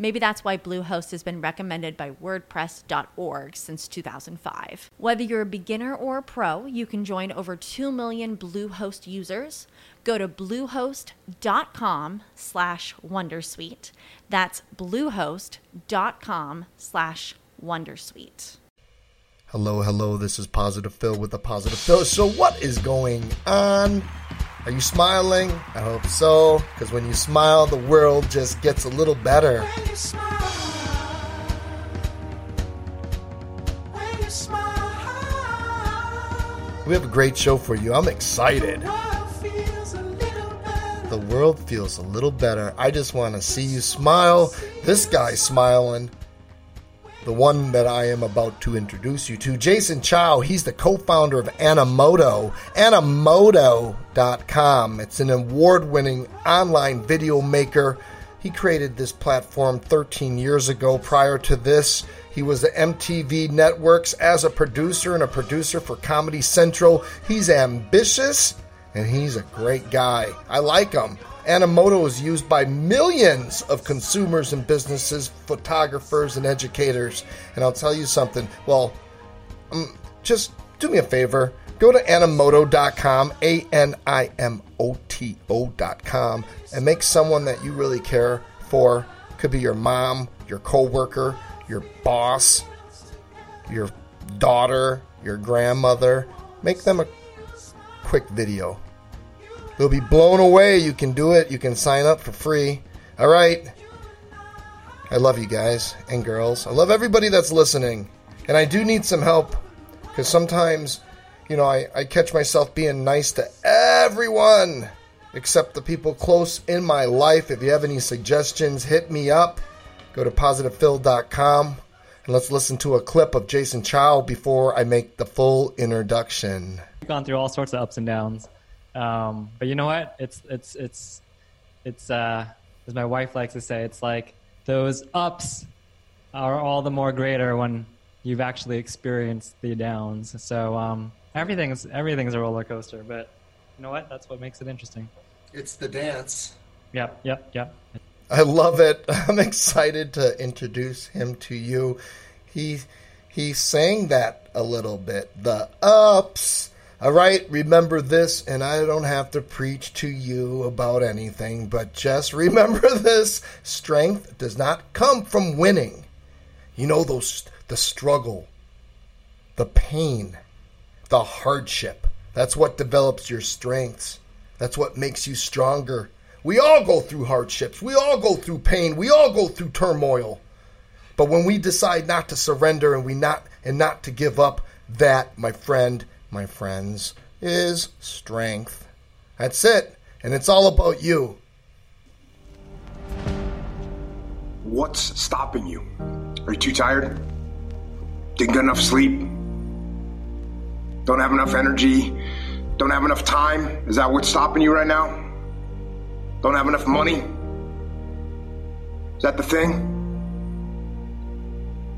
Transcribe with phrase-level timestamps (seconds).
[0.00, 4.90] Maybe that's why Bluehost has been recommended by WordPress.org since 2005.
[4.96, 9.66] Whether you're a beginner or a pro, you can join over 2 million Bluehost users.
[10.02, 13.92] Go to bluehost.com slash Wondersuite.
[14.30, 18.56] That's bluehost.com slash Wondersuite.
[19.48, 20.16] Hello, hello.
[20.16, 22.06] This is Positive Phil with the Positive Phil.
[22.06, 24.02] So, what is going on?
[24.66, 25.50] Are you smiling?
[25.74, 29.66] I hope so, because when you smile, the world just gets a little better.
[36.86, 37.94] We have a great show for you.
[37.94, 38.82] I'm excited.
[41.08, 42.74] The world feels a little better.
[42.76, 44.52] I just want to see you smile.
[44.84, 46.10] This guy's smiling
[47.24, 49.56] the one that I am about to introduce you to.
[49.56, 53.90] Jason Hsiao, he's the co founder of Animoto, Animoto.com.
[55.00, 57.98] It's an award winning online video maker.
[58.40, 60.96] He created this platform 13 years ago.
[60.98, 65.96] Prior to this, he was the MTV Networks as a producer and a producer for
[65.96, 67.04] Comedy Central.
[67.28, 68.54] He's ambitious
[68.94, 70.28] and he's a great guy.
[70.48, 71.18] I like him.
[71.44, 77.24] Animoto is used by millions of consumers and businesses, photographers, and educators.
[77.54, 78.48] And I'll tell you something.
[78.66, 78.92] Well,
[79.72, 81.52] um, just do me a favor.
[81.78, 87.72] Go to animoto.com, A N I M O T O.com, and make someone that you
[87.72, 89.06] really care for.
[89.38, 91.36] Could be your mom, your coworker,
[91.68, 92.62] your boss,
[93.70, 93.88] your
[94.38, 96.28] daughter, your grandmother.
[96.62, 97.06] Make them a
[98.04, 98.78] quick video
[99.80, 100.76] They'll be blown away.
[100.76, 101.50] You can do it.
[101.50, 102.82] You can sign up for free.
[103.18, 103.66] All right.
[105.10, 106.66] I love you guys and girls.
[106.66, 108.10] I love everybody that's listening.
[108.46, 109.56] And I do need some help
[110.02, 111.00] because sometimes,
[111.48, 114.86] you know, I, I catch myself being nice to everyone
[115.32, 117.50] except the people close in my life.
[117.50, 119.62] If you have any suggestions, hit me up.
[120.12, 121.66] Go to positivephil.com
[122.26, 126.82] and let's listen to a clip of Jason Hsiao before I make the full introduction.
[127.00, 128.46] We've gone through all sorts of ups and downs.
[128.94, 130.16] Um, but you know what?
[130.18, 131.22] It's it's it's
[131.84, 132.46] it's uh,
[132.86, 134.34] as my wife likes to say, it's like
[134.64, 135.66] those ups
[136.34, 137.86] are all the more greater when
[138.22, 140.40] you've actually experienced the downs.
[140.42, 143.28] So um, everything's everything's a roller coaster, but
[143.78, 144.08] you know what?
[144.08, 145.08] That's what makes it interesting.
[145.52, 146.54] It's the dance.
[146.92, 147.74] Yep, yep, yep.
[148.30, 149.04] I love it.
[149.08, 151.98] I'm excited to introduce him to you.
[152.44, 152.80] He
[153.28, 155.30] he sang that a little bit.
[155.42, 156.70] The ups
[157.02, 161.94] all right, remember this, and I don't have to preach to you about anything, but
[161.94, 166.04] just remember this strength does not come from winning.
[166.76, 168.48] You know, those the struggle,
[169.56, 170.36] the pain,
[171.08, 172.06] the hardship.
[172.34, 174.18] That's what develops your strengths.
[174.58, 176.10] That's what makes you stronger.
[176.42, 177.80] We all go through hardships.
[177.80, 178.96] We all go through pain.
[178.96, 180.40] We all go through turmoil.
[181.16, 184.60] But when we decide not to surrender and we not and not to give up,
[184.88, 188.86] that, my friend, my friends, is strength.
[189.38, 189.96] That's it.
[190.22, 191.38] And it's all about you.
[194.64, 195.82] What's stopping you?
[196.46, 197.20] Are you too tired?
[198.36, 199.20] Didn't get enough sleep?
[201.04, 202.16] Don't have enough energy?
[202.76, 203.66] Don't have enough time?
[203.88, 205.08] Is that what's stopping you right now?
[206.42, 207.22] Don't have enough money?
[209.16, 209.86] Is that the thing?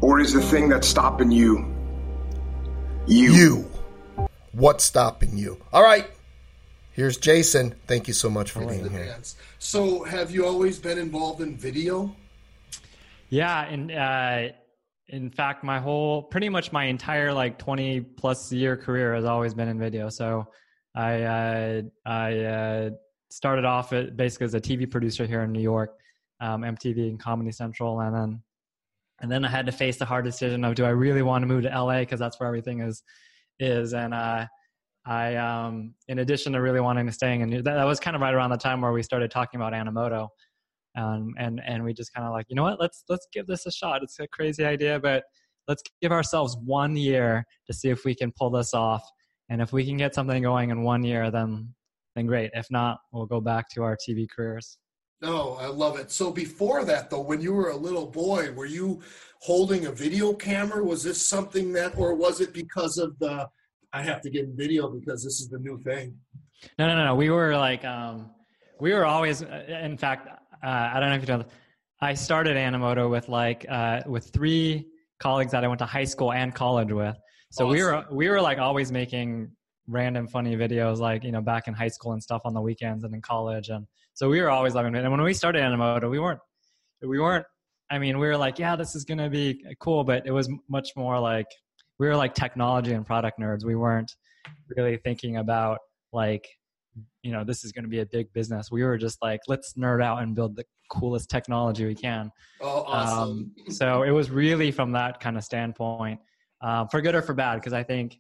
[0.01, 1.73] Or is the thing that's stopping you
[3.07, 3.33] you?
[3.33, 3.72] You.
[4.53, 5.59] What's stopping you?
[5.73, 6.07] All right.
[6.93, 7.75] Here's Jason.
[7.87, 9.07] Thank you so much for being here.
[9.07, 9.37] Dance.
[9.59, 12.15] So, have you always been involved in video?
[13.31, 14.55] Yeah, and uh,
[15.09, 19.55] in fact, my whole, pretty much my entire like 20 plus year career has always
[19.55, 20.11] been in video.
[20.11, 20.47] So,
[20.95, 22.91] I uh, I uh,
[23.31, 25.97] started off at, basically as a TV producer here in New York,
[26.41, 28.43] um, MTV and Comedy Central, and then
[29.21, 31.47] and then I had to face the hard decision of do I really want to
[31.47, 33.03] move to LA because that's where everything is
[33.63, 33.95] is.
[33.95, 34.47] And uh,
[35.07, 38.23] I, um, in addition to really wanting to stay in, that, that was kind of
[38.23, 40.29] right around the time where we started talking about Animoto.
[40.97, 43.67] um, and and we just kind of like you know what let's let's give this
[43.67, 45.25] a shot it's a crazy idea but
[45.69, 49.03] let's give ourselves one year to see if we can pull this off
[49.49, 51.73] and if we can get something going in one year then
[52.15, 54.79] then great if not we'll go back to our tv careers
[55.23, 56.11] no i love it.
[56.11, 59.01] So before that though when you were a little boy were you
[59.41, 60.85] holding a video camera?
[60.85, 63.49] Was this something that or was it because of the
[63.93, 66.15] i have to get video because this is the new thing?
[66.79, 67.15] No no no no.
[67.15, 68.31] We were like um
[68.81, 71.45] we were always uh, in fact uh, i don't know if you know
[72.01, 74.87] i started animoto with like uh, with three
[75.23, 77.17] colleagues that I went to high school and college with.
[77.53, 77.77] So awesome.
[77.77, 79.53] we were we were like always making
[79.87, 83.05] random funny videos like you know back in high school and stuff on the weekends
[83.05, 85.03] and in college and so we were always loving it.
[85.03, 86.41] And when we started animoto we weren't
[87.03, 87.47] we weren't
[87.91, 90.49] i mean we were like yeah this is going to be cool but it was
[90.69, 91.49] much more like
[92.03, 93.65] we were like technology and product nerds.
[93.65, 94.13] We weren't
[94.77, 95.79] really thinking about
[96.13, 96.47] like
[97.23, 98.73] you know this is going to be a big business.
[98.73, 102.33] We were just like let's nerd out and build the coolest technology we can.
[102.61, 103.53] Oh awesome.
[103.69, 106.19] Um, so it was really from that kind of standpoint
[106.61, 108.19] uh, for good or for bad because i think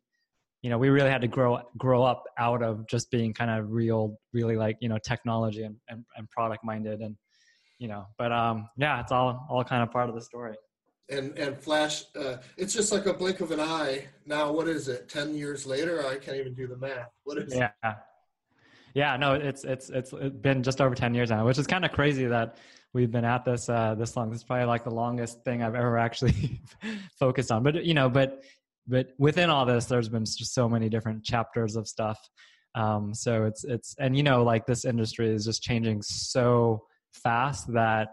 [0.62, 3.70] you know we really had to grow grow up out of just being kind of
[3.70, 7.16] real really like you know technology and, and, and product minded and
[7.78, 10.54] you know but um yeah it's all all kind of part of the story
[11.10, 14.88] and and flash uh, it's just like a blink of an eye now what is
[14.88, 17.96] it 10 years later i can't even do the math what is yeah it?
[18.94, 21.92] Yeah, no, it's it's it's been just over ten years now, which is kind of
[21.92, 22.58] crazy that
[22.92, 24.30] we've been at this uh, this long.
[24.30, 26.60] This is probably like the longest thing I've ever actually
[27.18, 27.62] focused on.
[27.62, 28.42] But you know, but
[28.86, 32.18] but within all this, there's been just so many different chapters of stuff.
[32.74, 37.72] Um, so it's it's and you know, like this industry is just changing so fast
[37.72, 38.08] that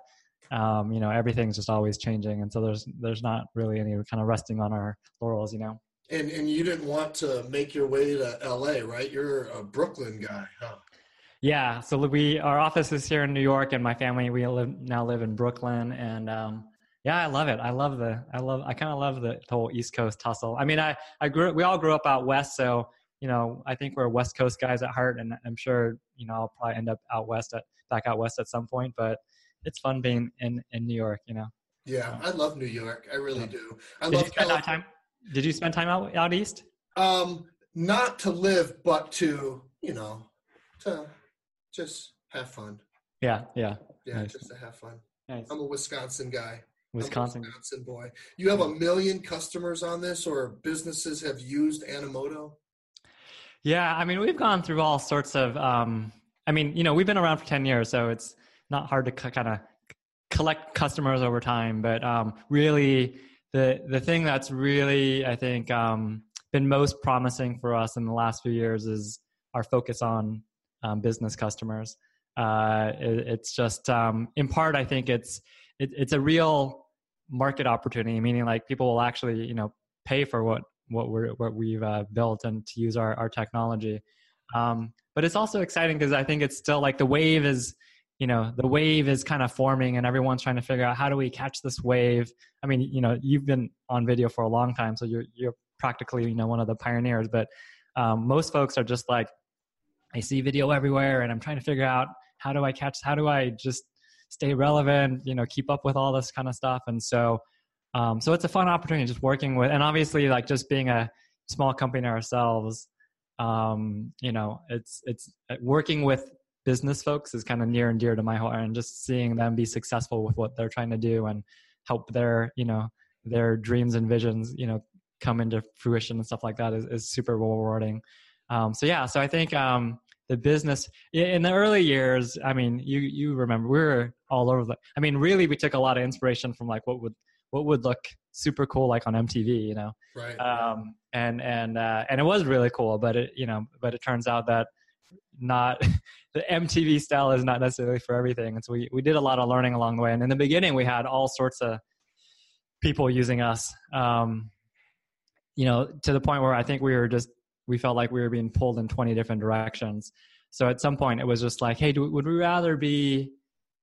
[0.51, 4.21] um, you know everything's just always changing, and so there's there's not really any kind
[4.21, 5.79] of resting on our laurels, you know.
[6.09, 9.09] And and you didn't want to make your way to LA, right?
[9.11, 10.75] You're a Brooklyn guy, huh?
[11.41, 11.79] Yeah.
[11.79, 15.05] So we our office is here in New York, and my family we live now
[15.05, 16.65] live in Brooklyn, and um,
[17.09, 17.59] yeah, I love it.
[17.59, 20.55] I love the I love I kind of love the whole East Coast hustle.
[20.59, 22.87] I mean, I I grew we all grew up out west, so
[23.19, 26.35] you know I think we're West Coast guys at heart, and I'm sure you know
[26.35, 29.17] I'll probably end up out west at back out west at some point, but
[29.63, 31.47] it's fun being in in New York, you know.
[31.83, 33.07] Yeah, I love New York.
[33.11, 33.75] I really do.
[34.01, 34.83] I Did love you spend time
[35.33, 36.63] did you spend time out out east?
[36.95, 40.27] Um, not to live, but to you know,
[40.81, 41.07] to
[41.73, 42.79] just have fun.
[43.19, 44.33] Yeah, yeah, yeah, nice.
[44.33, 44.99] just to have fun.
[45.27, 45.47] Nice.
[45.49, 46.61] I'm a Wisconsin guy.
[46.93, 47.41] Wisconsin.
[47.41, 48.09] Wisconsin boy.
[48.37, 52.53] You have a million customers on this, or businesses have used Animoto.
[53.63, 55.55] Yeah, I mean, we've gone through all sorts of.
[55.57, 56.11] Um,
[56.47, 58.35] I mean, you know, we've been around for ten years, so it's
[58.69, 59.59] not hard to c- kind of
[60.31, 61.81] collect customers over time.
[61.81, 63.19] But um, really,
[63.53, 68.13] the the thing that's really I think um, been most promising for us in the
[68.13, 69.19] last few years is
[69.53, 70.43] our focus on
[70.83, 71.97] um, business customers.
[72.37, 75.41] Uh, it, it's just um, in part I think it's
[75.79, 76.85] it, it's a real
[77.29, 79.73] market opportunity, meaning like people will actually you know
[80.05, 83.99] pay for what what we're what we've uh, built and to use our our technology.
[84.55, 87.75] Um, but it's also exciting because I think it's still like the wave is
[88.19, 91.09] you know the wave is kind of forming and everyone's trying to figure out how
[91.09, 92.29] do we catch this wave
[92.63, 95.53] i mean you know you've been on video for a long time so you're you're
[95.79, 97.47] practically you know one of the pioneers but
[97.95, 99.27] um, most folks are just like
[100.13, 103.15] i see video everywhere and i'm trying to figure out how do i catch how
[103.15, 103.83] do i just
[104.29, 106.81] stay relevant you know keep up with all this kind of stuff.
[106.87, 107.39] And so
[107.95, 111.09] um, so it's a fun opportunity just working with and obviously like just being a
[111.49, 112.87] small company ourselves
[113.39, 116.29] um, you know it's it's uh, working with
[116.65, 119.55] business folks is kind of near and dear to my heart and just seeing them
[119.55, 121.43] be successful with what they're trying to do and
[121.87, 122.87] help their you know
[123.25, 124.83] their dreams and visions you know
[125.21, 128.01] come into fruition and stuff like that is, is super rewarding.
[128.49, 132.79] Um, so yeah so i think um, the business in the early years i mean
[132.79, 135.97] you you remember we were all over the i mean really we took a lot
[135.97, 137.13] of inspiration from like what would
[137.49, 137.97] what would look
[138.31, 142.45] super cool like on mtv you know right um, and and uh, and it was
[142.45, 144.67] really cool but it you know but it turns out that
[145.39, 145.81] not
[146.33, 148.55] the MTV style is not necessarily for everything.
[148.55, 150.13] And so we, we did a lot of learning along the way.
[150.13, 151.79] And in the beginning, we had all sorts of
[152.81, 154.51] people using us, um,
[155.55, 157.29] you know, to the point where I think we were just,
[157.69, 160.11] we felt like we were being pulled in 20 different directions.
[160.49, 163.31] So at some point it was just like, Hey, do, would we rather be,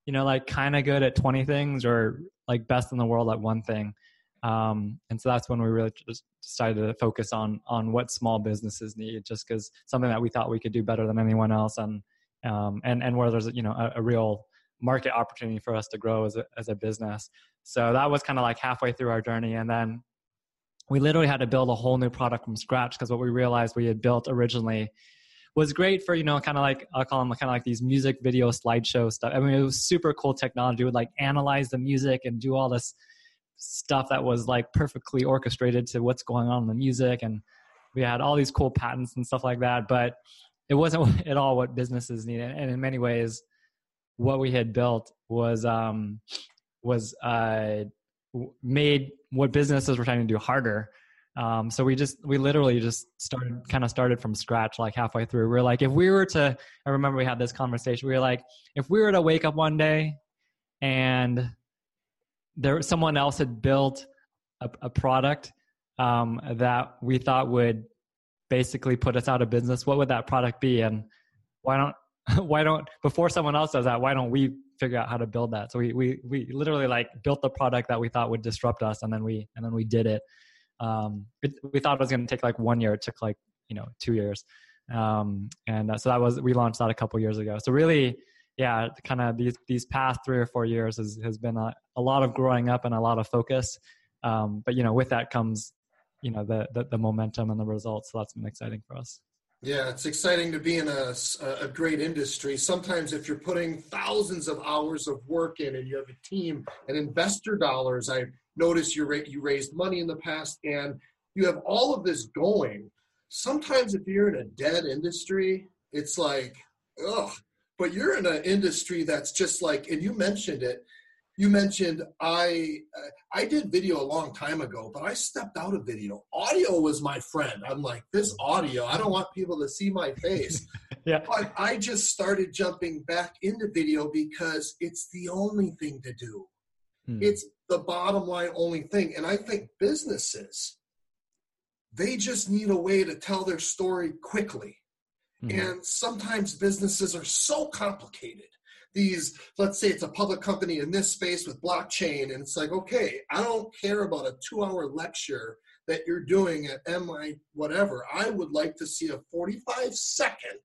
[0.04, 3.30] you know, like kind of good at 20 things or like best in the world
[3.30, 3.94] at one thing?
[4.42, 8.38] Um, and so that's when we really just decided to focus on on what small
[8.38, 11.78] businesses need, just because something that we thought we could do better than anyone else,
[11.78, 12.02] and
[12.44, 14.44] um, and and where there's you know a, a, real
[14.80, 17.30] market opportunity for us to grow as a as a business.
[17.64, 20.02] So that was kind of like halfway through our journey, and then
[20.88, 23.74] we literally had to build a whole new product from scratch because what we realized
[23.76, 24.90] we had built originally
[25.56, 27.82] was great for you know kind of like I'll call them kind of like these
[27.82, 29.32] music video slideshow stuff.
[29.34, 30.82] I mean, it was super cool technology.
[30.82, 32.94] It would like analyze the music and do all this
[33.56, 37.40] stuff that was like perfectly orchestrated to what's going on in the music, and
[37.94, 39.88] we had all these cool patents and stuff like that.
[39.88, 40.14] But
[40.68, 43.42] it wasn't at all what businesses needed, and in many ways,
[44.18, 46.20] what we had built was um,
[46.82, 47.84] was uh,
[48.62, 50.90] made what businesses were trying to do harder
[51.36, 55.26] um, so we just we literally just started kind of started from scratch like halfway
[55.26, 55.50] through.
[55.50, 56.56] We are like, if we were to,
[56.86, 58.08] I remember we had this conversation.
[58.08, 58.42] We were like,
[58.74, 60.14] if we were to wake up one day
[60.80, 61.50] and
[62.56, 64.06] there someone else had built
[64.62, 65.52] a, a product
[65.98, 67.84] um, that we thought would
[68.48, 70.80] basically put us out of business, what would that product be?
[70.80, 71.04] And
[71.60, 71.94] why don't
[72.48, 75.52] why don't before someone else does that, why don't we figure out how to build
[75.52, 75.72] that?
[75.72, 79.02] So we we we literally like built the product that we thought would disrupt us,
[79.02, 80.22] and then we and then we did it
[80.80, 82.94] um, it, we thought it was going to take like one year.
[82.94, 83.36] It took like
[83.68, 84.44] you know two years,
[84.92, 87.56] um, and uh, so that was we launched that a couple years ago.
[87.62, 88.16] So really,
[88.56, 92.00] yeah, kind of these these past three or four years has has been a, a
[92.00, 93.78] lot of growing up and a lot of focus.
[94.22, 95.72] Um, but you know, with that comes
[96.22, 98.10] you know the, the the momentum and the results.
[98.12, 99.20] So that's been exciting for us.
[99.66, 101.12] Yeah, it's exciting to be in a,
[101.60, 102.56] a great industry.
[102.56, 106.64] Sometimes, if you're putting thousands of hours of work in and you have a team
[106.86, 111.00] and investor dollars, I notice you you raised money in the past and
[111.34, 112.88] you have all of this going.
[113.28, 116.54] Sometimes, if you're in a dead industry, it's like,
[117.04, 117.32] ugh.
[117.76, 120.86] But you're in an industry that's just like, and you mentioned it
[121.36, 122.80] you mentioned I
[123.32, 126.24] I did video a long time ago, but I stepped out of video.
[126.32, 127.62] Audio was my friend.
[127.68, 128.86] I'm like this audio.
[128.86, 130.66] I don't want people to see my face.
[131.04, 131.22] yeah.
[131.26, 136.46] But I just started jumping back into video because it's the only thing to do.
[137.06, 137.18] Hmm.
[137.22, 140.78] It's the bottom line only thing, and I think businesses
[141.96, 144.76] they just need a way to tell their story quickly.
[145.42, 145.58] Mm-hmm.
[145.58, 148.46] And sometimes businesses are so complicated
[148.96, 152.72] these let's say it's a public company in this space with blockchain and it's like
[152.72, 158.04] okay i don't care about a two hour lecture that you're doing at mi whatever.
[158.12, 160.60] I would like to see a 45 second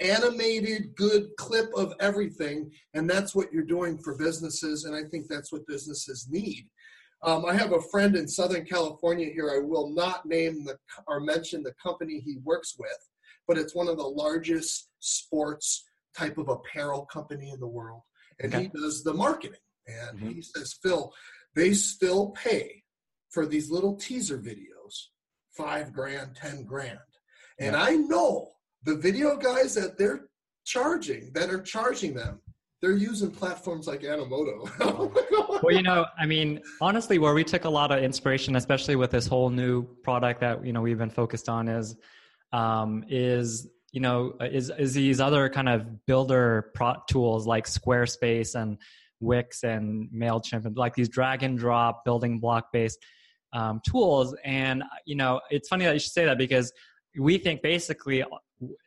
[0.00, 5.26] animated good clip of everything and that's what you're doing for businesses and i think
[5.28, 6.66] that's what businesses need.
[7.22, 9.50] Um, i have a friend in southern california here.
[9.54, 10.76] I will not name the
[11.06, 12.98] or mention the company he works with
[13.46, 15.84] but it's one of the largest sports
[16.16, 18.02] type of apparel company in the world,
[18.40, 18.64] and okay.
[18.64, 19.58] he does the marketing.
[19.86, 20.30] And mm-hmm.
[20.30, 21.12] he says, Phil,
[21.54, 22.82] they still pay
[23.30, 25.08] for these little teaser videos
[25.56, 26.98] five grand, ten grand.
[27.58, 27.82] And yeah.
[27.82, 28.48] I know
[28.82, 30.26] the video guys that they're
[30.64, 32.40] charging, that are charging them,
[32.80, 35.10] they're using platforms like Animoto.
[35.62, 39.10] Well, you know, I mean, honestly, where we took a lot of inspiration, especially with
[39.10, 41.96] this whole new product that you know we've been focused on, is
[42.52, 46.72] um, is you know is is these other kind of builder
[47.08, 48.76] tools like Squarespace and
[49.20, 52.98] Wix and Mailchimp and like these drag and drop building block based
[53.52, 54.34] um, tools.
[54.44, 56.72] And you know, it's funny that you should say that because
[57.20, 58.24] we think basically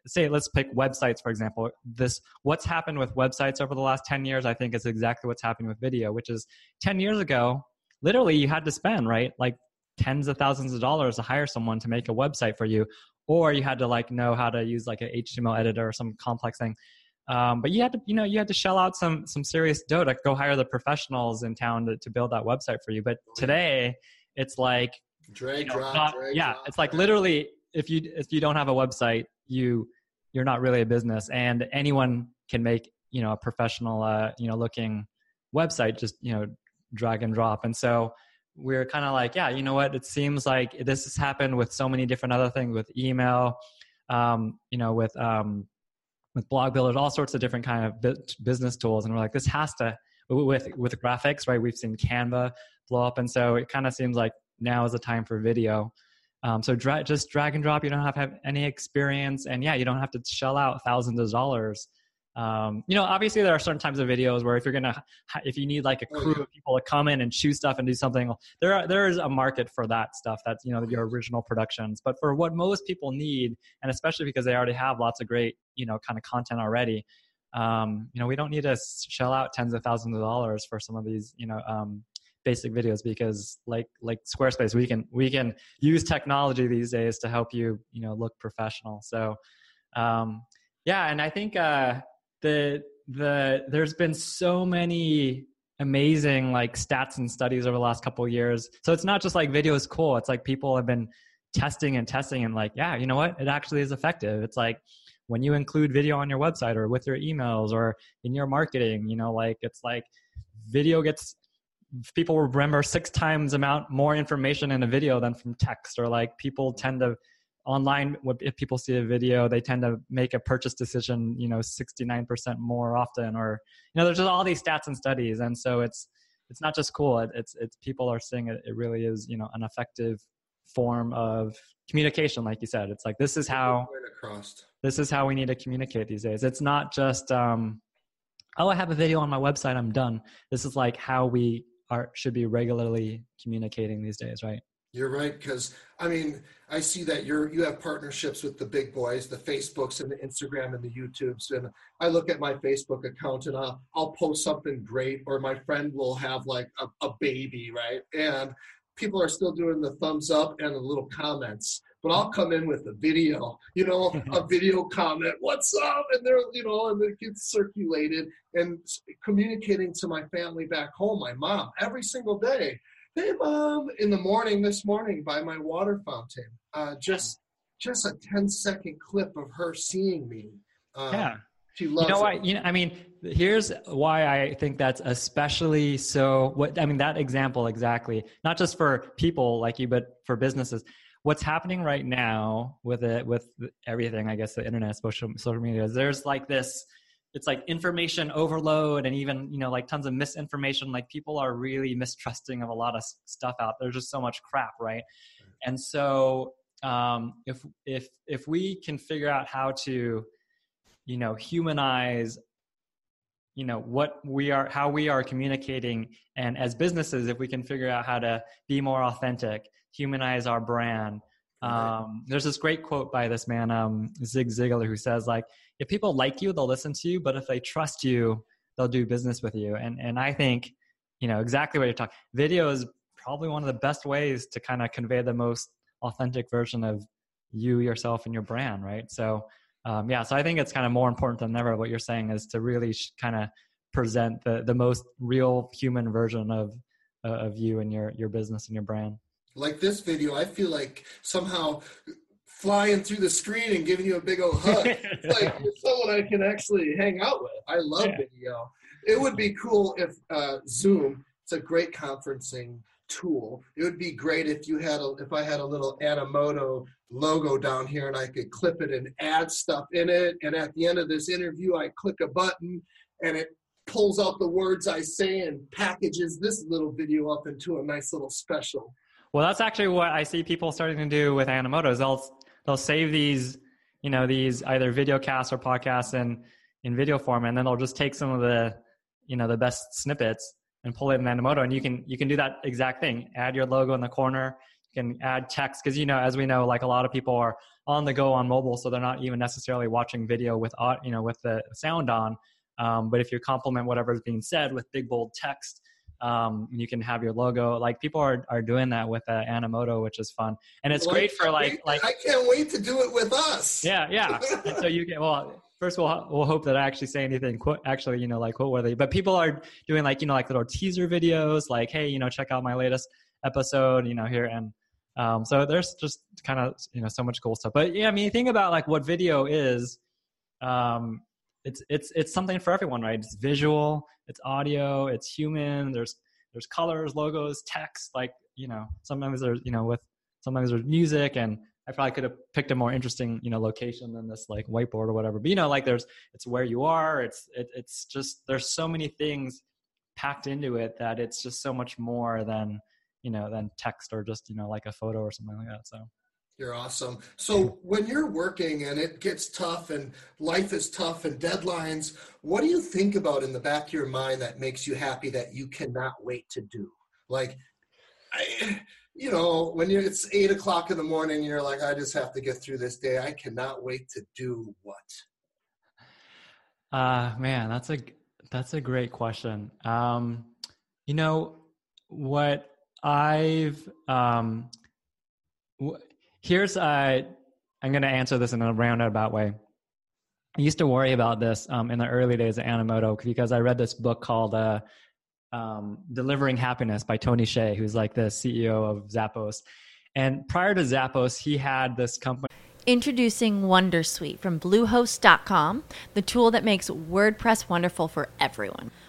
[0.08, 4.26] say let's pick websites for example this what's happened with websites over the last 10
[4.26, 6.48] years i think is exactly what's happening with video which is
[6.82, 7.62] 10 years ago
[8.02, 9.56] literally you had to spend right like
[9.98, 12.86] tens of thousands of dollars to hire someone to make a website for you
[13.28, 16.16] or you had to like know how to use like an html editor or some
[16.20, 16.76] complex thing.
[17.30, 19.84] Um, but you had to you know you had to shell out some some serious
[19.84, 23.04] dough to go hire the professionals in town to, to build that website for you.
[23.04, 23.96] But today
[24.36, 24.94] it's like
[25.34, 28.40] drag you know, drop, not, drag, yeah drop, it's like literally if you if you
[28.40, 29.90] don't have a website you
[30.34, 31.30] you're not really a business.
[31.30, 35.06] And anyone can make you know a professional uh, you know looking
[35.56, 36.46] website just you know
[36.94, 37.66] drag and drop.
[37.66, 38.14] And so
[38.58, 39.96] we're kind of like, yeah, you know what?
[39.96, 43.58] It seems like this has happened with so many different other things, with email,
[44.10, 45.68] um, you know, with um,
[46.36, 49.46] with blog builders, all sorts of different kind of business tools, and we're like, this
[49.46, 49.98] has to
[50.30, 51.62] with with graphics, right?
[51.62, 52.52] We've seen Canva
[52.90, 55.94] blow up, and so it kind of seems like now is the time for video.
[56.44, 57.84] Um, so dra- just drag and drop.
[57.84, 60.82] You don't have to have any experience, and yeah, you don't have to shell out
[60.86, 61.88] thousands of dollars
[62.38, 65.03] um, you know obviously there are certain types of videos where if you're gonna
[65.44, 67.79] if you need like a oh, crew of people to come in and shoot stuff
[67.79, 70.86] and do something there are, there is a market for that stuff that's you know
[70.88, 72.01] your original productions.
[72.03, 75.56] But for what most people need and especially because they already have lots of great
[75.75, 77.06] you know kind of content already
[77.53, 78.77] um, you know we don't need to
[79.10, 82.03] shell out tens of thousands of dollars for some of these you know um,
[82.46, 87.27] basic videos because like like squarespace we can we can use technology these days to
[87.27, 89.01] help you you know look professional.
[89.01, 89.36] So
[89.96, 90.44] um,
[90.86, 92.00] yeah and i think uh,
[92.41, 95.46] the the there's been so many
[95.79, 98.70] amazing like stats and studies over the last couple years.
[98.84, 100.17] So it's not just like video is cool.
[100.17, 101.08] It's like people have been
[101.53, 103.39] testing and testing and like, yeah, you know what?
[103.39, 104.44] It actually is effective.
[104.44, 104.79] It's like
[105.27, 109.08] when you include video on your website or with your emails or in your marketing,
[109.08, 110.06] you know, like it's like
[110.67, 111.36] video gets
[112.15, 116.38] people remember six times amount more information in a video than from text or like
[116.38, 117.15] people tend to
[117.68, 121.60] online if people see a video they tend to make a purchase decision you know
[121.60, 123.60] 69% more often or
[123.94, 125.40] you know there's just all these stats and studies.
[125.40, 126.08] And so it's
[126.50, 127.20] it's not just cool.
[127.20, 130.20] It, it's it's people are seeing it, it really is you know an effective
[130.74, 131.56] form of
[131.90, 132.90] communication like you said.
[132.90, 133.88] It's like this is how
[134.84, 136.44] this is how we need to communicate these days.
[136.44, 137.82] It's not just um
[138.58, 140.22] oh i have a video on my website i'm done.
[140.52, 144.60] This is like how we are should be regularly communicating these days right
[144.98, 148.94] you're right, because I mean, I see that you're you have partnerships with the big
[148.94, 153.06] boys, the Facebooks and the Instagram and the YouTubes, and I look at my Facebook
[153.06, 157.13] account and I'll I'll post something great, or my friend will have like a, a
[157.20, 158.01] baby, right?
[158.18, 158.54] And
[158.96, 162.66] people are still doing the thumbs up and the little comments, but I'll come in
[162.66, 166.08] with a video, you know, a video comment, what's up?
[166.12, 168.80] And they're, you know, and it gets circulated and
[169.24, 172.80] communicating to my family back home, my mom, every single day
[173.18, 176.46] hey mom in the morning this morning by my water fountain.
[176.74, 177.42] Uh, just
[177.80, 180.50] just a 10 second clip of her seeing me.
[180.96, 181.36] Uh, yeah.
[181.74, 185.98] she loves you know what you know i mean here's why i think that's especially
[185.98, 190.36] so what i mean that example exactly not just for people like you but for
[190.36, 190.84] businesses.
[191.24, 193.50] What's happening right now with it with
[193.86, 196.86] everything i guess the internet social social media is there's like this
[197.34, 200.92] it's like information overload and even you know like tons of misinformation.
[200.92, 204.42] Like people are really mistrusting of a lot of stuff out there's just so much
[204.44, 205.04] crap right.
[205.66, 206.54] And so
[206.84, 210.26] um, if if if we can figure out how to
[211.06, 212.38] you know humanize
[213.56, 217.64] you know what we are how we are communicating and as businesses if we can
[217.64, 221.22] figure out how to be more authentic humanize our brand
[221.62, 225.46] um, there's this great quote by this man um, zig ziglar who says like
[225.80, 228.44] if people like you, they'll listen to you, but if they trust you,
[228.78, 229.76] they'll do business with you.
[229.76, 230.72] And and I think,
[231.20, 232.16] you know, exactly what you're talking.
[232.34, 232.86] Video is
[233.16, 235.70] probably one of the best ways to kind of convey the most
[236.02, 237.04] authentic version of
[237.52, 239.10] you yourself and your brand, right?
[239.10, 239.46] So
[239.86, 241.76] um, yeah, so I think it's kind of more important than ever.
[241.78, 243.50] What you're saying is to really sh- kind of
[243.93, 246.74] present the the most real human version of
[247.26, 249.15] uh, of you and your your business and your brand.
[249.58, 251.82] Like this video, I feel like somehow
[252.46, 254.86] flying through the screen and giving you a big old hug.
[254.86, 257.52] it's like someone I can actually hang out with.
[257.67, 258.17] I love yeah.
[258.17, 258.72] video.
[259.08, 261.26] It would be cool if uh, Zoom.
[261.43, 263.63] It's a great conferencing tool.
[263.76, 267.58] It would be great if you had a if I had a little Animoto logo
[267.58, 270.36] down here and I could clip it and add stuff in it.
[270.43, 272.80] And at the end of this interview, I click a button
[273.24, 273.50] and it
[273.88, 278.13] pulls out the words I say and packages this little video up into a nice
[278.13, 278.93] little special.
[279.38, 282.00] Well, that's actually what I see people starting to do with Animotos.
[282.00, 282.19] They'll
[282.65, 283.60] they'll save these,
[284.02, 286.43] you know, these either video casts or podcasts in
[286.84, 288.76] in video form, and then they'll just take some of the,
[289.28, 292.28] you know, the best snippets and pull it in Animoto, and you can you can
[292.28, 293.30] do that exact thing.
[293.36, 294.58] Add your logo in the corner.
[294.91, 297.36] You can add text because you know, as we know, like a lot of people
[297.36, 300.73] are on the go on mobile, so they're not even necessarily watching video with
[301.04, 302.38] you know with the sound on.
[302.80, 305.80] Um, but if you complement whatever is being said with big bold text,
[306.21, 307.77] um, you can have your logo.
[307.77, 311.32] Like people are, are doing that with uh, Animoto, which is fun, and it's great
[311.32, 312.03] for like like.
[312.03, 313.84] I can't wait to do it with us.
[313.84, 314.39] Yeah, yeah.
[314.80, 315.63] so you can well.
[315.80, 317.60] First, of all, we'll hope that I actually say anything.
[317.60, 318.95] Quote, actually, you know, like quote worthy.
[318.95, 322.30] But people are doing like you know like little teaser videos, like hey, you know,
[322.30, 323.08] check out my latest
[323.45, 324.73] episode, you know, here and
[325.17, 327.73] um, so there's just kind of you know so much cool stuff.
[327.73, 329.99] But yeah, I mean, think about like what video is.
[330.62, 331.21] Um,
[331.65, 333.19] it's it's it's something for everyone, right?
[333.19, 335.92] It's visual, it's audio, it's human.
[335.92, 336.16] There's
[336.54, 338.12] there's colors, logos, text.
[338.16, 340.00] Like you know, sometimes there's you know with
[340.42, 344.13] sometimes there's music, and I probably could have picked a more interesting you know location
[344.13, 345.40] than this like whiteboard or whatever.
[345.40, 347.22] But you know, like there's it's where you are.
[347.22, 349.62] It's it, it's just there's so many things
[350.16, 352.80] packed into it that it's just so much more than
[353.24, 355.88] you know than text or just you know like a photo or something like that.
[355.88, 356.00] So.
[356.58, 357.20] You're awesome.
[357.36, 362.62] So when you're working and it gets tough and life is tough and deadlines, what
[362.62, 365.54] do you think about in the back of your mind that makes you happy that
[365.54, 366.89] you cannot wait to do?
[367.30, 367.58] Like,
[368.34, 368.82] I,
[369.13, 372.34] you know, when you, it's eight o'clock in the morning, you're like, I just have
[372.34, 373.20] to get through this day.
[373.20, 374.96] I cannot wait to do what?
[376.91, 377.98] Uh, man, that's a
[378.50, 379.70] that's a great question.
[379.84, 380.46] Um,
[381.06, 381.58] you know
[382.08, 382.72] what
[383.04, 384.70] I've um,
[386.48, 387.22] here's uh,
[387.82, 389.54] I'm going to answer this in a roundabout way.
[390.58, 393.60] I used to worry about this um, in the early days of Animoto because I
[393.60, 394.80] read this book called uh,
[395.52, 399.58] um, Delivering Happiness by Tony Hsieh, who's like the CEO of Zappos.
[400.16, 402.48] And prior to Zappos, he had this company.
[402.88, 405.84] Introducing Wondersuite from Bluehost.com,
[406.14, 408.90] the tool that makes WordPress wonderful for everyone.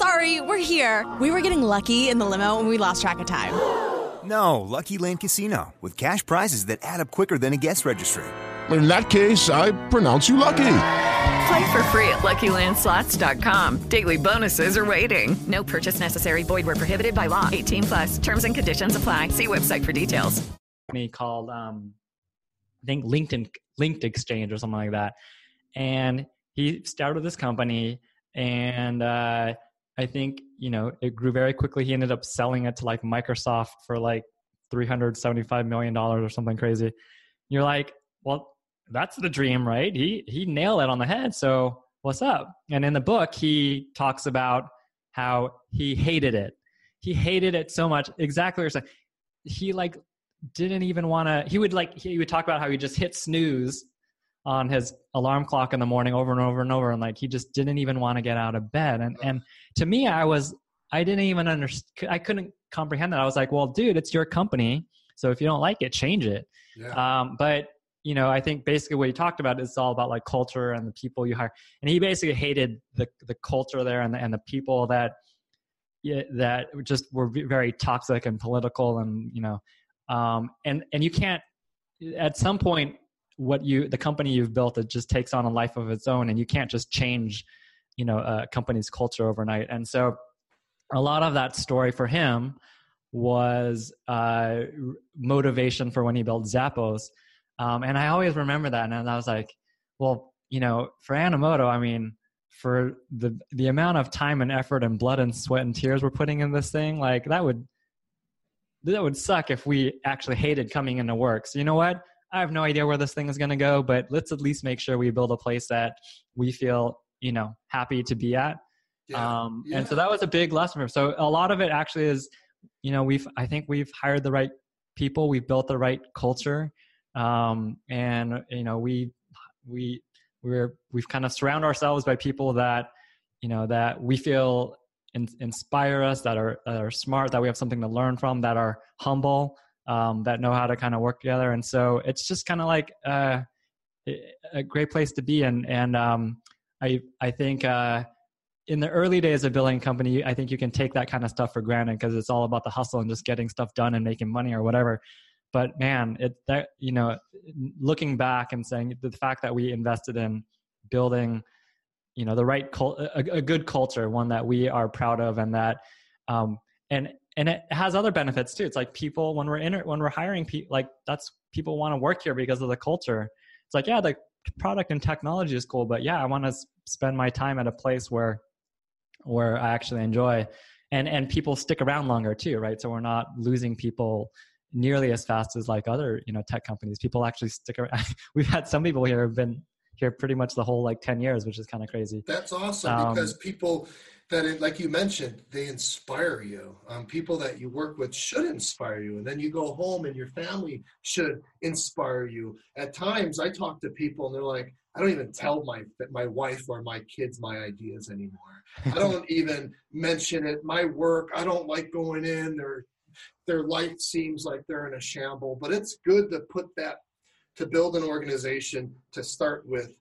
[0.00, 1.06] Sorry, sorry, we're here.
[1.20, 3.54] We were getting lucky in the limo and we lost track of time.
[4.22, 8.22] No, Lucky Land Casino, with cash prizes that add up quicker than a guest registry.
[8.68, 10.76] In that case, I pronounce you lucky.
[11.48, 13.78] Play for free at LuckyLandSlots.com.
[13.88, 15.34] Daily bonuses are waiting.
[15.48, 16.42] No purchase necessary.
[16.42, 17.48] Void where prohibited by law.
[17.50, 18.18] 18 plus.
[18.18, 19.28] Terms and conditions apply.
[19.28, 20.46] See website for details.
[20.88, 21.94] company called um,
[22.84, 25.14] I think LinkedIn Linked Exchange or something like that.
[25.74, 28.00] And he started this company,
[28.34, 29.54] and uh,
[30.00, 31.84] I think you know it grew very quickly.
[31.84, 34.24] He ended up selling it to like Microsoft for like
[34.70, 36.90] three hundred seventy five million dollars or something crazy.
[37.50, 38.48] You're like, well,
[38.90, 39.94] that's the dream, right?
[39.94, 41.34] He he nailed it on the head.
[41.34, 42.50] So what's up?
[42.70, 44.68] And in the book, he talks about
[45.12, 46.54] how he hated it.
[47.00, 48.08] He hated it so much.
[48.18, 48.84] Exactly what.
[49.44, 49.98] He like
[50.54, 51.44] didn't even want to.
[51.46, 53.84] He would like he would talk about how he just hit snooze
[54.46, 57.28] on his alarm clock in the morning over and over and over, and like he
[57.28, 59.00] just didn't even want to get out of bed.
[59.00, 59.42] And and
[59.76, 60.54] to me, I was
[60.92, 62.10] I didn't even understand.
[62.10, 63.20] I couldn't comprehend that.
[63.20, 64.86] I was like, well, dude, it's your company.
[65.16, 66.46] So if you don't like it, change it.
[66.76, 67.20] Yeah.
[67.20, 67.68] Um, but
[68.02, 70.88] you know, I think basically what he talked about is all about like culture and
[70.88, 71.52] the people you hire.
[71.82, 75.12] And he basically hated the the culture there and the, and the people that
[76.02, 79.58] yeah, that just were very toxic and political and you know,
[80.08, 81.42] um, and and you can't
[82.16, 82.96] at some point
[83.40, 86.28] what you the company you've built it just takes on a life of its own
[86.28, 87.44] and you can't just change
[87.96, 89.66] you know a company's culture overnight.
[89.68, 90.16] And so
[90.92, 92.56] a lot of that story for him
[93.12, 94.60] was uh,
[95.16, 97.02] motivation for when he built Zappos.
[97.58, 98.90] Um, and I always remember that.
[98.90, 99.52] And I was like,
[99.98, 102.16] well, you know, for Animoto, I mean,
[102.48, 106.10] for the the amount of time and effort and blood and sweat and tears we're
[106.10, 107.66] putting in this thing, like that would
[108.84, 111.46] that would suck if we actually hated coming into work.
[111.46, 112.02] So you know what?
[112.32, 114.62] I have no idea where this thing is going to go, but let's at least
[114.64, 115.94] make sure we build a place that
[116.36, 118.56] we feel, you know, happy to be at.
[119.08, 119.42] Yeah.
[119.42, 120.88] Um, And so that was a big lesson for.
[120.88, 122.28] So a lot of it actually is,
[122.82, 124.50] you know, we've I think we've hired the right
[124.96, 126.70] people, we've built the right culture,
[127.14, 129.10] um, and you know we
[129.66, 130.02] we
[130.42, 132.90] we're we've kind of surround ourselves by people that
[133.40, 134.76] you know that we feel
[135.14, 138.40] in, inspire us, that are that are smart, that we have something to learn from,
[138.42, 139.56] that are humble,
[139.90, 141.52] um, that know how to kind of work together.
[141.52, 143.40] And so it's just kind of like uh,
[144.52, 145.42] a great place to be.
[145.42, 146.40] And and um,
[146.82, 147.64] I I think.
[147.64, 148.04] Uh,
[148.66, 151.24] in the early days of building a company, I think you can take that kind
[151.24, 153.96] of stuff for granted because it's all about the hustle and just getting stuff done
[153.96, 155.00] and making money or whatever.
[155.52, 157.18] But man, it that you know,
[157.80, 160.44] looking back and saying the fact that we invested in
[160.88, 161.42] building,
[162.14, 165.38] you know, the right cult, a, a good culture, one that we are proud of,
[165.38, 165.78] and that,
[166.28, 166.56] um,
[166.90, 167.08] and
[167.40, 168.66] and it has other benefits too.
[168.66, 171.92] It's like people when we're in it, when we're hiring people, like that's people want
[171.94, 173.30] to work here because of the culture.
[173.66, 174.14] It's like yeah, the
[174.58, 176.52] product and technology is cool, but yeah, I want to
[176.84, 178.42] spend my time at a place where
[179.24, 180.46] where I actually enjoy.
[180.92, 182.78] And and people stick around longer too, right?
[182.78, 184.30] So we're not losing people
[184.74, 186.98] nearly as fast as like other, you know, tech companies.
[186.98, 188.04] People actually stick around.
[188.34, 189.62] We've had some people here have been
[189.96, 192.22] here pretty much the whole like 10 years, which is kind of crazy.
[192.26, 193.88] That's awesome Um, because people
[194.30, 196.76] that, it, like you mentioned, they inspire you.
[196.88, 200.14] Um, people that you work with should inspire you, and then you go home and
[200.14, 202.56] your family should inspire you.
[202.76, 206.26] At times, I talk to people and they're like, "I don't even tell my my
[206.26, 208.62] wife or my kids my ideas anymore.
[208.86, 210.64] I don't even mention it.
[210.64, 212.56] My work, I don't like going in.
[212.56, 212.86] Their
[213.48, 215.58] their life seems like they're in a shamble.
[215.60, 216.98] But it's good to put that
[217.56, 219.92] to build an organization to start with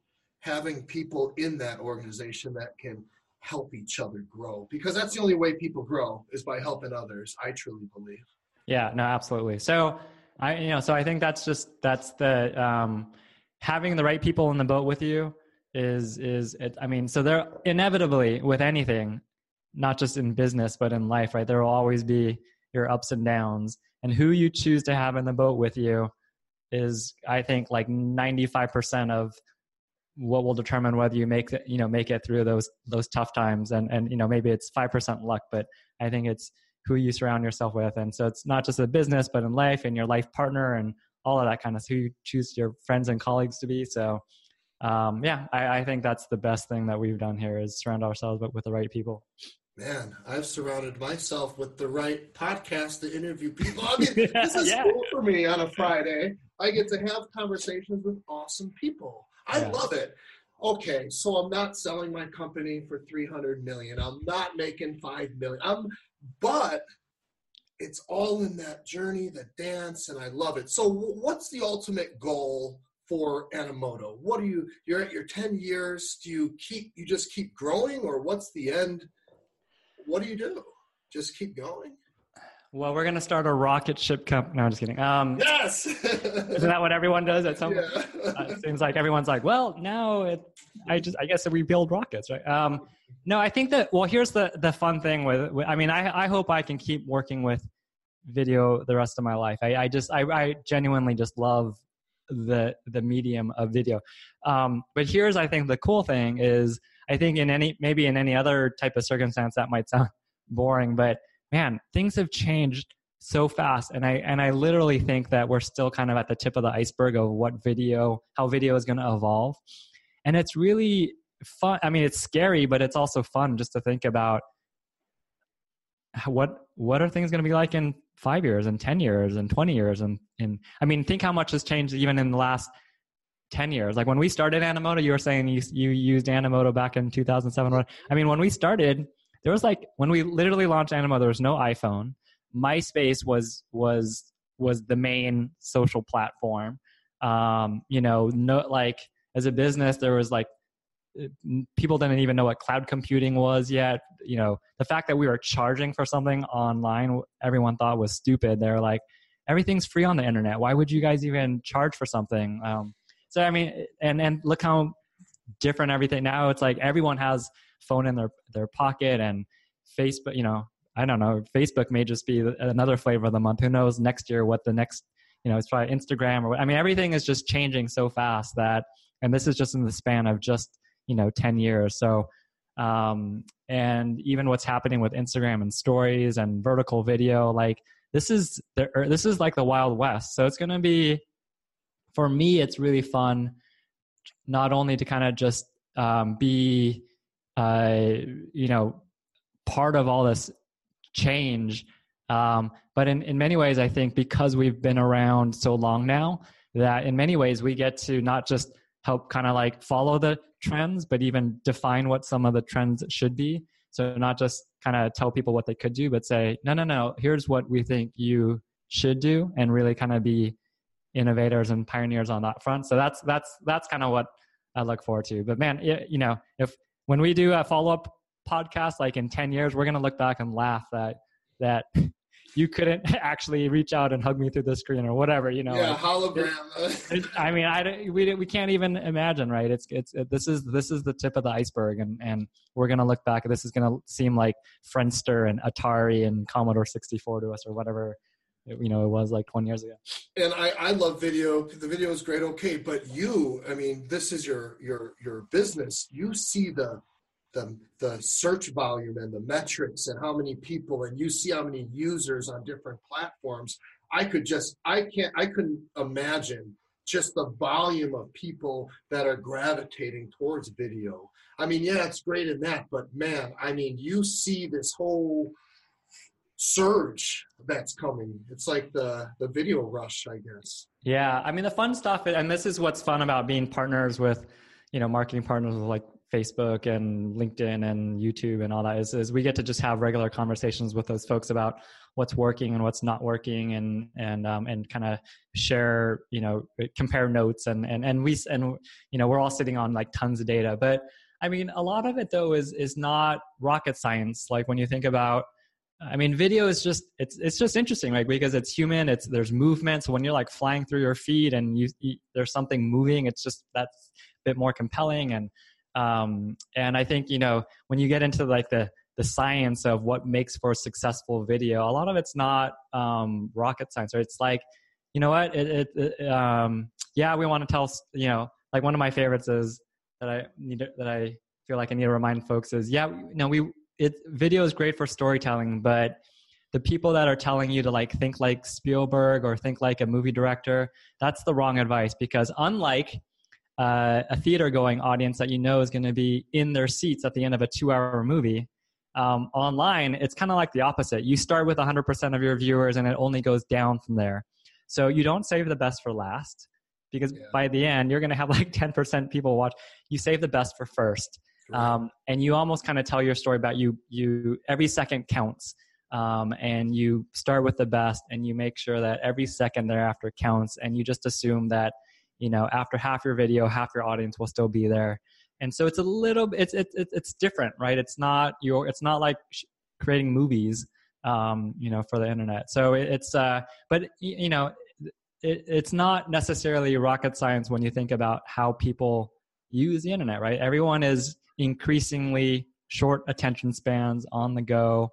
[0.42, 3.04] having people in that organization that can
[3.40, 7.36] help each other grow because that's the only way people grow is by helping others.
[7.44, 8.26] I truly believe.
[8.68, 9.60] Yeah, no, absolutely.
[9.60, 10.00] So
[10.40, 13.14] I, you know, so I think that's just that's the um,
[13.62, 15.34] having the right people in the boat with you
[15.74, 16.78] is is it.
[16.82, 19.22] I mean, so there inevitably with anything,
[19.74, 21.46] not just in business but in life, right?
[21.46, 22.40] There will always be
[22.74, 26.10] your ups and downs, and who you choose to have in the boat with you
[26.72, 29.34] is, I think, like ninety five percent of
[30.20, 33.34] what will determine whether you make it, you know make it through those those tough
[33.34, 35.66] times and and you know maybe it's 5% luck but
[36.02, 36.52] i think it's
[36.86, 39.86] who you surround yourself with and so it's not just a business but in life
[39.86, 43.08] and your life partner and all of that kind of who you choose your friends
[43.08, 44.20] and colleagues to be so
[44.82, 48.04] um, yeah I, I think that's the best thing that we've done here is surround
[48.04, 49.24] ourselves but with the right people
[49.78, 53.86] Man, I've surrounded myself with the right podcast to interview people.
[53.88, 54.84] I mean, this is yeah.
[54.84, 56.36] cool for me on a Friday.
[56.60, 59.29] I get to have conversations with awesome people.
[59.50, 59.70] I yeah.
[59.70, 60.16] love it.
[60.62, 63.98] Okay, so I'm not selling my company for 300 million.
[63.98, 65.60] I'm not making 5 million.
[65.64, 65.88] I'm
[66.42, 66.84] but
[67.80, 70.70] it's all in that journey, the dance, and I love it.
[70.70, 74.18] So what's the ultimate goal for Animoto?
[74.22, 78.00] What do you you're at your 10 years, do you keep you just keep growing
[78.02, 79.06] or what's the end?
[79.98, 80.64] What do you do?
[81.12, 81.96] Just keep going?
[82.72, 84.58] Well, we're gonna start a rocket ship company.
[84.58, 85.00] No, I'm just kidding.
[85.00, 87.74] Um, yes, isn't that what everyone does at some?
[87.74, 87.82] Yeah.
[88.24, 90.42] uh, it seems like everyone's like, well, now it,
[90.88, 92.48] I just, I guess we build rockets, right?
[92.48, 92.82] Um,
[93.26, 93.92] no, I think that.
[93.92, 95.52] Well, here's the the fun thing with.
[95.52, 97.68] with I mean, I I hope I can keep working with
[98.28, 99.58] video the rest of my life.
[99.64, 101.76] I, I just, I, I genuinely just love
[102.30, 104.00] the the medium of video.
[104.46, 106.80] Um, but here's, I think, the cool thing is,
[107.10, 110.10] I think in any maybe in any other type of circumstance that might sound
[110.50, 111.18] boring, but
[111.52, 113.92] man, things have changed so fast.
[113.92, 116.64] And i and i literally think that we're still kind of at the tip of
[116.64, 119.56] the iceberg of what video how video is going to evolve.
[120.26, 124.06] And it's really fun i mean it's scary but it's also fun just to think
[124.06, 124.42] about
[126.26, 129.50] what what are things going to be like in five years and 10 years and
[129.50, 132.70] 20 years and, and i mean think how much has changed even in the last
[133.52, 133.96] 10 years.
[133.96, 137.86] Like when we started animoto you were saying you, you used animoto back in 2007
[138.12, 139.08] i mean when we started
[139.44, 142.16] there was like when we literally launched Animo, there was no iPhone.
[142.56, 146.80] MySpace was was was the main social platform.
[147.22, 149.00] Um, you know, no like
[149.36, 150.48] as a business, there was like
[151.78, 154.02] people didn't even know what cloud computing was yet.
[154.24, 158.60] You know, the fact that we were charging for something online, everyone thought was stupid.
[158.60, 159.02] They're like,
[159.48, 160.60] everything's free on the internet.
[160.60, 162.62] Why would you guys even charge for something?
[162.64, 162.94] Um,
[163.30, 164.94] so I mean, and and look how
[165.60, 166.50] different everything now.
[166.50, 167.50] It's like everyone has
[167.82, 169.46] phone in their their pocket and
[169.98, 170.36] Facebook.
[170.36, 171.44] You know, I don't know.
[171.56, 173.62] Facebook may just be another flavor of the month.
[173.62, 175.04] Who knows next year what the next
[175.44, 178.84] you know it's probably Instagram or I mean everything is just changing so fast that
[179.22, 182.28] and this is just in the span of just you know 10 years so
[182.78, 187.82] um, and even what's happening with Instagram and stories and vertical video like
[188.14, 191.20] this is the this is like the wild west so it's going to be
[192.16, 193.52] for me it's really fun
[194.48, 195.66] not only to kind of just
[195.96, 197.04] um, be
[197.60, 198.22] uh,
[198.54, 199.02] you know,
[199.66, 200.50] part of all this
[201.14, 201.86] change.
[202.30, 206.42] Um, but in, in many ways, I think because we've been around so long now,
[206.76, 210.40] that in many ways we get to not just help kind of like follow the
[210.62, 213.62] trends, but even define what some of the trends should be.
[213.92, 216.86] So not just kind of tell people what they could do, but say, no, no,
[216.86, 220.56] no, here's what we think you should do, and really kind of be
[221.14, 222.86] innovators and pioneers on that front.
[222.86, 224.28] So that's that's that's kind of what
[224.76, 225.44] I look forward to.
[225.44, 226.74] But man, you know, if
[227.10, 228.14] when we do a follow up
[228.48, 231.16] podcast, like in 10 years, we're going to look back and laugh that,
[231.60, 231.86] that
[232.56, 235.74] you couldn't actually reach out and hug me through the screen or whatever, you know.
[235.74, 237.12] Yeah, like, hologram.
[237.12, 239.72] It, I mean, I, we, we can't even imagine, right?
[239.72, 242.88] It's, it's, it, this is, this is the tip of the iceberg and, and we're
[242.88, 243.44] going to look back.
[243.50, 244.54] This is going to seem like
[244.96, 248.16] Friendster and Atari and Commodore 64 to us or whatever
[248.80, 249.94] you know it was like 20 years ago.
[250.38, 251.68] And i i love video.
[251.68, 256.08] The video is great okay but you i mean this is your your your business.
[256.12, 257.02] You see the
[257.54, 261.64] the the search volume and the metrics and how many people and you see how
[261.64, 263.80] many users on different platforms.
[264.12, 269.36] I could just i can't i couldn't imagine just the volume of people that are
[269.36, 271.32] gravitating towards video.
[271.58, 275.52] I mean yeah it's great in that but man i mean you see this whole
[276.60, 278.38] surge that's coming.
[278.52, 280.88] It's like the the video rush, I guess.
[281.04, 284.46] Yeah, I mean the fun stuff, and this is what's fun about being partners with,
[284.92, 289.14] you know, marketing partners with like Facebook and LinkedIn and YouTube and all that is,
[289.14, 291.80] is we get to just have regular conversations with those folks about
[292.16, 295.18] what's working and what's not working and and um, and kind of
[295.56, 296.68] share you know
[296.98, 298.78] compare notes and and and we and
[299.12, 301.04] you know we're all sitting on like tons of data but
[301.42, 304.48] I mean, a lot of it though is is not rocket science.
[304.50, 305.46] Like when you think about,
[306.02, 309.10] I mean, video is just it's it's just interesting, like because it's human.
[309.10, 310.04] It's there's movement.
[310.04, 313.44] So when you're like flying through your feed and you, you there's something moving, it's
[313.44, 314.12] just that's
[314.46, 315.34] a bit more compelling.
[315.34, 315.50] And
[315.96, 320.04] um and I think you know when you get into like the the science of
[320.04, 324.14] what makes for a successful video, a lot of it's not um rocket science.
[324.14, 324.62] Or it's like,
[325.14, 328.84] you know what, it, it, it um yeah, we want to tell you know like
[328.84, 329.82] one of my favorites is
[330.22, 331.36] that I need that I
[331.68, 334.98] feel like I need to remind folks is yeah, know, we it video is great
[334.98, 336.18] for storytelling, but
[336.72, 340.06] the people that are telling you to like think like Spielberg or think like a
[340.06, 343.20] movie director, that's the wrong advice because unlike
[343.78, 347.26] uh, a theater going audience that you know is going to be in their seats
[347.26, 348.68] at the end of a two hour movie,
[349.16, 351.24] um, online, it's kind of like the opposite.
[351.24, 354.46] You start with 100% of your viewers and it only goes down from there.
[354.88, 356.68] So you don't save the best for last
[357.12, 357.46] because yeah.
[357.52, 359.74] by the end you're going to have like 10% people watch
[360.10, 361.40] you save the best for first
[361.74, 365.76] um, and you almost kind of tell your story about you you every second counts.
[366.12, 370.32] Um, and you start with the best and you make sure that every second thereafter
[370.42, 371.94] counts and you just assume that
[372.40, 375.20] you know after half your video half your audience will still be there.
[375.62, 377.98] And so it's a little it's it's it's different right?
[377.98, 379.38] It's not your it's not like
[380.00, 380.88] creating movies
[381.24, 382.72] um, you know for the internet.
[382.72, 384.72] So it's uh but you know
[385.44, 389.32] it, it's not necessarily rocket science when you think about how people
[389.70, 390.60] use the internet, right?
[390.60, 395.12] Everyone is increasingly short attention spans on the go.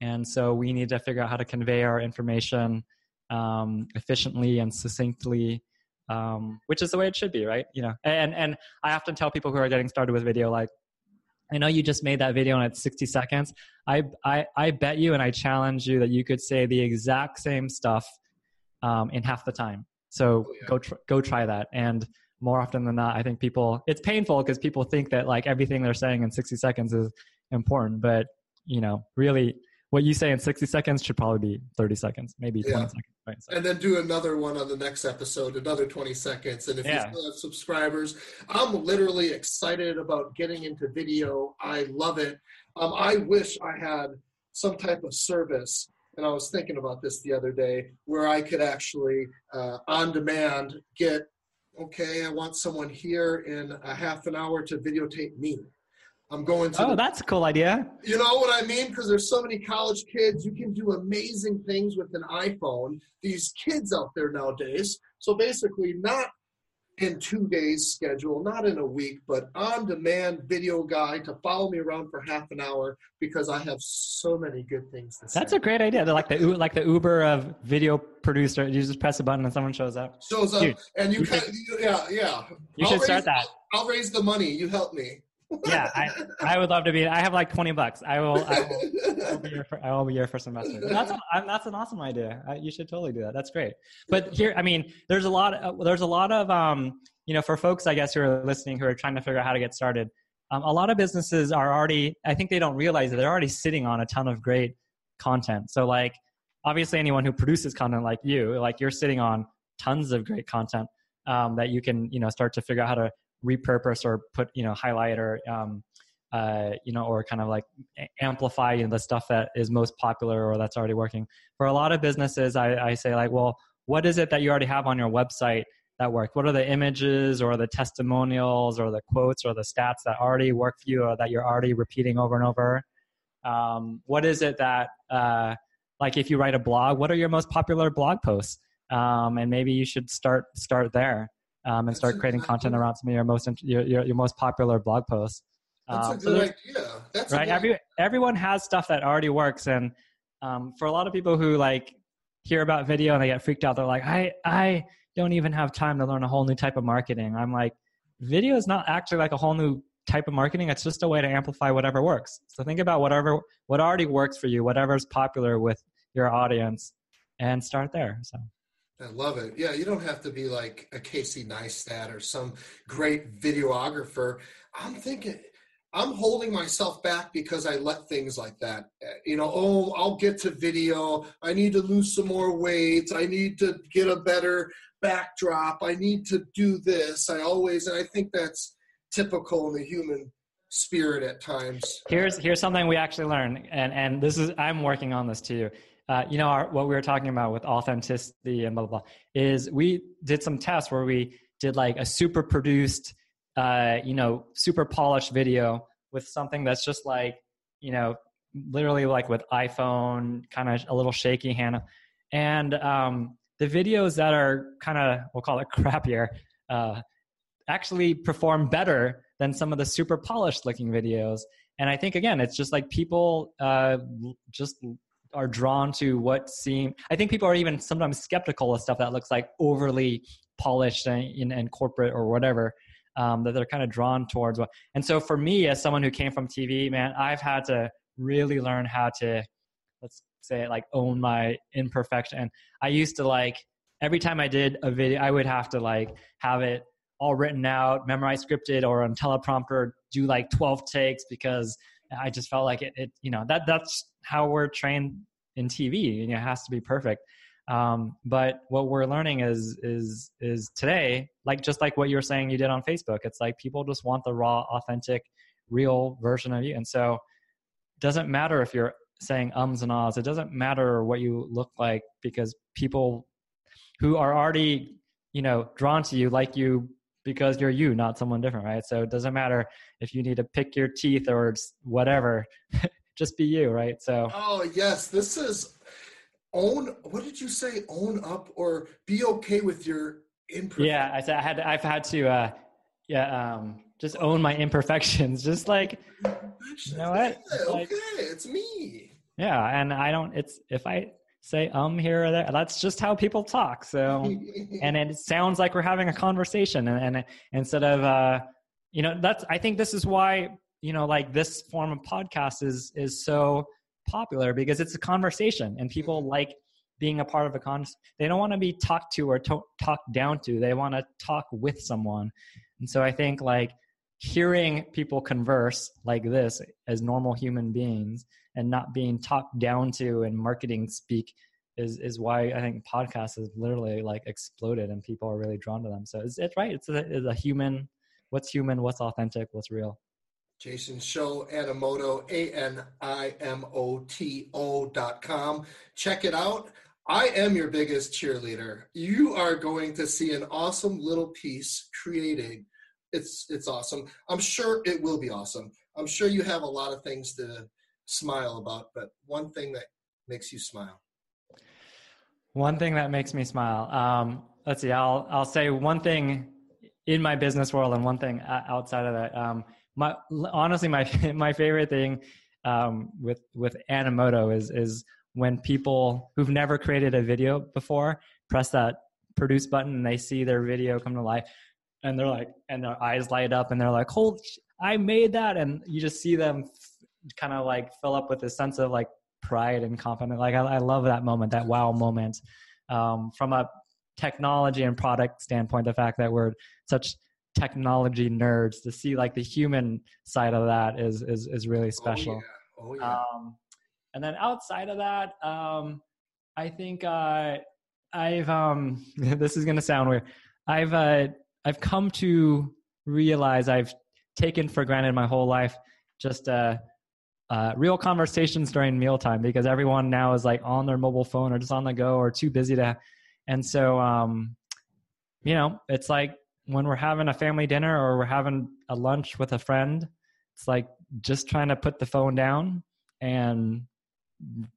[0.00, 2.84] And so we need to figure out how to convey our information
[3.30, 5.62] um, efficiently and succinctly,
[6.08, 7.66] um, which is the way it should be, right?
[7.74, 10.68] You know, and, and I often tell people who are getting started with video, like,
[11.52, 13.54] I know you just made that video and it's 60 seconds.
[13.86, 17.38] I, I, I bet you and I challenge you that you could say the exact
[17.38, 18.06] same stuff
[18.82, 19.86] um, in half the time.
[20.10, 20.68] So oh, yeah.
[20.68, 21.68] go tr- go try that.
[21.72, 22.06] And
[22.40, 25.82] more often than not, I think people it's painful because people think that like everything
[25.82, 27.12] they're saying in 60 seconds is
[27.50, 28.26] important, but
[28.66, 29.56] you know, really
[29.90, 32.86] what you say in 60 seconds should probably be 30 seconds, maybe 20 yeah.
[32.86, 33.04] seconds.
[33.26, 33.56] Right, so.
[33.56, 36.68] And then do another one on the next episode, another 20 seconds.
[36.68, 37.06] And if yeah.
[37.06, 38.16] you still have subscribers,
[38.48, 41.54] I'm literally excited about getting into video.
[41.60, 42.38] I love it.
[42.76, 44.08] Um, I wish I had
[44.52, 48.42] some type of service and I was thinking about this the other day, where I
[48.42, 51.22] could actually uh, on demand get,
[51.80, 55.58] okay, I want someone here in a half an hour to videotape me.
[56.30, 56.84] I'm going to.
[56.84, 57.86] Oh, the, that's a cool idea.
[58.04, 58.88] You know what I mean?
[58.88, 60.44] Because there's so many college kids.
[60.44, 63.00] You can do amazing things with an iPhone.
[63.22, 64.98] These kids out there nowadays.
[65.20, 66.26] So basically, not
[66.98, 71.70] in two days schedule, not in a week, but on demand video guy to follow
[71.70, 75.40] me around for half an hour because I have so many good things to say.
[75.40, 76.04] That's a great idea.
[76.04, 78.66] They're like the like the Uber of video producer.
[78.66, 80.20] You just press a button and someone shows up.
[80.28, 82.44] Shows up, Dude, and you, you can, should, yeah, yeah.
[82.76, 83.46] You I'll should raise, start that.
[83.72, 84.50] I'll raise the money.
[84.50, 85.20] You help me
[85.66, 86.10] yeah, I,
[86.42, 87.06] I would love to be.
[87.06, 88.02] I have like twenty bucks.
[88.06, 88.44] I will.
[88.44, 89.64] I will, I will be your.
[89.64, 90.80] For, I will be your first investor.
[90.80, 91.12] That's
[91.46, 92.42] that's an awesome idea.
[92.46, 93.32] I, you should totally do that.
[93.32, 93.72] That's great.
[94.08, 95.54] But here, I mean, there's a lot.
[95.54, 98.78] Of, there's a lot of um, you know, for folks I guess who are listening
[98.78, 100.08] who are trying to figure out how to get started.
[100.50, 102.14] Um, a lot of businesses are already.
[102.26, 104.76] I think they don't realize that they're already sitting on a ton of great
[105.18, 105.70] content.
[105.70, 106.14] So like,
[106.64, 109.46] obviously, anyone who produces content like you, like you're sitting on
[109.78, 110.88] tons of great content
[111.26, 113.10] um, that you can you know start to figure out how to
[113.44, 115.82] repurpose or put you know highlight or um,
[116.32, 117.64] uh, you know or kind of like
[118.20, 121.26] amplify you know, the stuff that is most popular or that's already working.
[121.56, 124.50] For a lot of businesses I, I say like well what is it that you
[124.50, 125.64] already have on your website
[125.98, 130.02] that worked what are the images or the testimonials or the quotes or the stats
[130.04, 132.82] that already work for you or that you're already repeating over and over?
[133.44, 135.54] Um, what is it that uh,
[136.00, 138.58] like if you write a blog what are your most popular blog posts?
[138.90, 141.30] Um, and maybe you should start start there
[141.64, 144.78] um, and start creating content around some of your most your, your, your most popular
[144.78, 145.42] blog posts.
[145.88, 146.88] That's um, a good idea.
[147.12, 147.48] That's right.
[147.48, 149.92] Every, everyone has stuff that already works, and
[150.42, 151.94] um, for a lot of people who like
[152.44, 154.84] hear about video and they get freaked out, they're like, I I
[155.16, 157.34] don't even have time to learn a whole new type of marketing.
[157.36, 157.72] I'm like,
[158.20, 160.68] video is not actually like a whole new type of marketing.
[160.68, 162.40] It's just a way to amplify whatever works.
[162.48, 165.82] So think about whatever what already works for you, whatever's popular with
[166.14, 166.92] your audience,
[167.38, 168.18] and start there.
[168.22, 168.38] So.
[169.00, 169.54] I love it.
[169.56, 172.54] Yeah, you don't have to be like a Casey Neistat or some
[172.88, 174.38] great videographer.
[174.74, 175.38] I'm thinking,
[175.92, 178.90] I'm holding myself back because I let things like that.
[179.02, 181.26] Eh, you know, oh, I'll get to video.
[181.42, 183.10] I need to lose some more weight.
[183.14, 185.78] I need to get a better backdrop.
[185.82, 187.30] I need to do this.
[187.30, 188.74] I always, and I think that's
[189.12, 190.32] typical in the human
[190.70, 192.02] spirit at times.
[192.08, 195.70] Here's here's something we actually learned, and and this is I'm working on this too
[196.08, 199.08] uh, you know, our, what we were talking about with authenticity and blah, blah, blah,
[199.34, 203.14] is we did some tests where we did like a super produced
[203.58, 207.34] uh, you know, super polished video with something that's just like,
[207.80, 208.14] you know,
[208.70, 211.82] literally like with iPhone, kind of a little shaky hand.
[212.30, 216.28] And um, the videos that are kind of, we'll call it crappier,
[216.70, 217.00] uh,
[217.66, 221.40] actually perform better than some of the super polished looking videos.
[221.80, 223.98] And I think, again, it's just like people uh,
[224.52, 224.76] just
[225.34, 229.12] are drawn to what seem i think people are even sometimes skeptical of stuff that
[229.12, 230.22] looks like overly
[230.58, 232.72] polished and, and corporate or whatever
[233.16, 234.60] um, that they're kind of drawn towards
[234.94, 238.60] and so for me as someone who came from tv man i've had to really
[238.60, 239.42] learn how to
[240.02, 242.50] let's say like own my imperfection and
[242.82, 243.56] i used to like
[244.02, 246.84] every time i did a video i would have to like have it
[247.20, 251.76] all written out memorize scripted or on teleprompter do like 12 takes because
[252.20, 255.14] i just felt like it, it you know that that's how we're trained
[255.56, 257.22] in tv and it has to be perfect
[257.68, 262.22] um, but what we're learning is is is today like just like what you were
[262.22, 265.22] saying you did on facebook it's like people just want the raw authentic
[265.68, 267.18] real version of you and so
[268.00, 270.16] doesn't matter if you're saying ums and ahs.
[270.16, 273.26] It doesn't matter what you look like because people
[274.00, 274.96] who are already,
[275.32, 276.88] you know, drawn to you like you
[277.28, 278.82] because you're you, not someone different, right?
[278.86, 279.66] So it doesn't matter
[280.00, 282.46] if you need to pick your teeth or whatever.
[283.18, 284.00] Just be you, right?
[284.00, 285.74] So Oh, yes, this is
[286.54, 287.82] own what did you say?
[287.90, 290.86] Own up or be okay with your imperfections.
[290.86, 292.50] Yeah, I said I had I've had to uh
[293.08, 295.42] yeah, um just own my imperfections.
[295.50, 297.38] Just like you know what?
[297.52, 299.12] Yeah, like, okay, it's me.
[299.36, 300.34] Yeah, and I don't.
[300.34, 301.10] It's if I
[301.48, 303.84] say um here or there, that's just how people talk.
[303.84, 304.24] So,
[304.82, 308.40] and it sounds like we're having a conversation, and, and instead of uh,
[308.92, 312.62] you know, that's I think this is why you know like this form of podcast
[312.62, 313.66] is is so
[314.08, 316.30] popular because it's a conversation and people mm-hmm.
[316.30, 316.54] like
[316.98, 317.84] being a part of a con
[318.18, 321.04] they don't want to be talked to or to- talked down to they want to
[321.24, 322.30] talk with someone
[322.80, 323.70] and so i think like
[324.18, 328.24] hearing people converse like this as normal human beings
[328.58, 331.32] and not being talked down to in marketing speak
[331.76, 335.82] is is why I think podcasts has literally like exploded and people are really drawn
[335.84, 336.04] to them.
[336.04, 336.72] So it's, it's right.
[336.72, 337.88] It's a, it's a human.
[338.30, 338.82] What's human?
[338.82, 339.48] What's authentic?
[339.52, 340.00] What's real?
[340.58, 345.64] Jason Hsiao Animoto, A N I M O T O dot com.
[345.94, 346.70] Check it out.
[347.08, 348.82] I am your biggest cheerleader.
[348.92, 352.64] You are going to see an awesome little piece created.
[353.12, 354.06] it's it's awesome.
[354.28, 355.70] I'm sure it will be awesome.
[355.96, 357.68] I'm sure you have a lot of things to
[358.08, 359.84] smile about, but one thing that
[360.28, 361.00] makes you smile.
[362.54, 363.90] One thing that makes me smile.
[363.90, 364.90] Um, let's see.
[364.90, 366.48] I'll I'll say one thing
[367.06, 369.36] in my business world and one thing outside of that.
[369.36, 370.14] Um, my
[370.52, 372.20] honestly, my my favorite thing
[372.64, 375.04] um, with with Animoto is is
[375.34, 378.96] when people who've never created a video before press that
[379.36, 381.44] produce button and they see their video come to life
[382.02, 384.38] and they're like, and their eyes light up, and they're like, "Holy,
[384.80, 386.64] I made that!" And you just see them
[387.36, 389.08] kind of like fill up with a sense of like
[389.42, 390.38] pride and confidence.
[390.38, 392.40] Like I, I love that moment, that wow moment.
[392.88, 393.68] Um, from a
[394.16, 396.52] technology and product standpoint, the fact that we're
[396.88, 397.16] such
[397.58, 402.40] technology nerds to see like the human side of that is is is really special.
[402.78, 402.94] Oh yeah.
[402.94, 403.18] Oh, yeah.
[403.34, 403.56] Um,
[404.14, 406.00] and then outside of that, um,
[406.56, 407.58] I think uh,
[408.12, 410.24] I've um, this is gonna sound weird.
[410.66, 411.28] I've uh,
[411.64, 412.72] I've come to
[413.06, 413.94] realize I've
[414.36, 415.76] taken for granted my whole life
[416.20, 416.76] just uh,
[417.50, 421.58] uh, real conversations during mealtime because everyone now is like on their mobile phone or
[421.58, 422.96] just on the go or too busy to.
[423.46, 424.54] And so, um,
[425.42, 426.34] you know, it's like
[426.66, 430.06] when we're having a family dinner or we're having a lunch with a friend,
[430.54, 430.88] it's like
[431.20, 432.82] just trying to put the phone down
[433.20, 433.82] and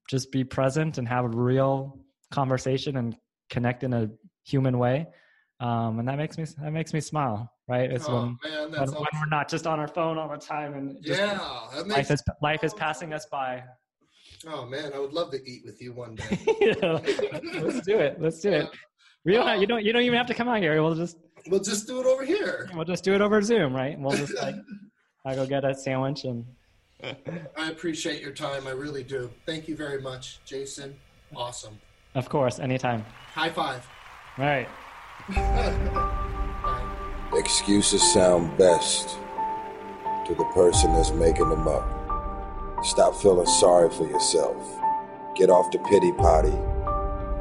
[0.10, 2.00] just be present and have a real
[2.32, 3.18] conversation and
[3.50, 4.10] connect in a
[4.46, 5.06] human way
[5.62, 7.92] um, and that makes me that makes me smile right?
[7.92, 10.74] It's oh, when, man, when, when, we're not just on our phone all the time
[10.74, 11.40] and yeah
[11.78, 13.64] makes, life is life is passing us by.
[14.48, 16.40] Oh man i would love to eat with you one day.
[17.62, 18.64] Let's do it let's do yeah.
[18.64, 18.70] it
[19.24, 20.82] we don't have, you don't you don't even have to come out here.
[20.82, 22.70] We'll just we'll just do it over here.
[22.74, 23.98] we'll just do it over zoom right?
[24.00, 24.56] We'll just like
[25.26, 26.46] i go get a sandwich and
[27.58, 29.30] i appreciate your time i really do.
[29.46, 30.96] Thank you very much jason.
[31.36, 31.80] Awesome.
[32.16, 33.06] Of course anytime.
[33.34, 33.88] High five.
[34.38, 34.68] All right
[37.34, 39.20] Excuses sound best
[40.26, 41.86] to the person that's making them up.
[42.84, 44.58] Stop feeling sorry for yourself.
[45.36, 46.58] Get off the pity potty.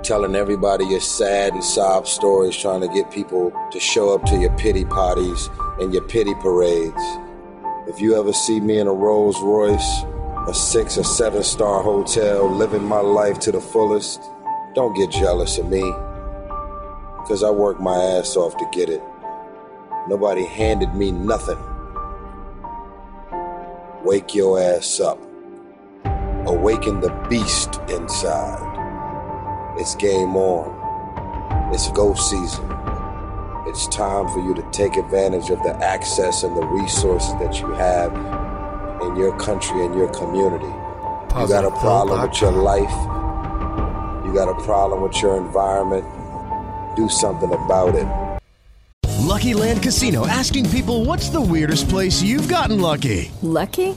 [0.02, 4.36] Telling everybody your sad and sob stories, trying to get people to show up to
[4.36, 5.48] your pity potties
[5.80, 7.02] and your pity parades.
[7.88, 10.04] If you ever see me in a Rolls Royce,
[10.46, 14.22] a six or seven star hotel, living my life to the fullest,
[14.74, 15.92] don't get jealous of me
[17.22, 19.02] because I work my ass off to get it.
[20.08, 21.58] Nobody handed me nothing.
[24.02, 25.18] Wake your ass up.
[26.46, 28.66] Awaken the beast inside.
[29.78, 31.72] It's game on.
[31.72, 32.64] It's go season.
[33.66, 37.68] It's time for you to take advantage of the access and the resources that you
[37.72, 38.12] have
[39.02, 40.66] in your country and your community.
[40.66, 42.90] You got a problem with your life.
[44.26, 46.04] You got a problem with your environment.
[46.94, 48.06] Do something about it.
[49.20, 53.30] LuckyLand Casino asking people what's the weirdest place you've gotten lucky?
[53.42, 53.96] Lucky?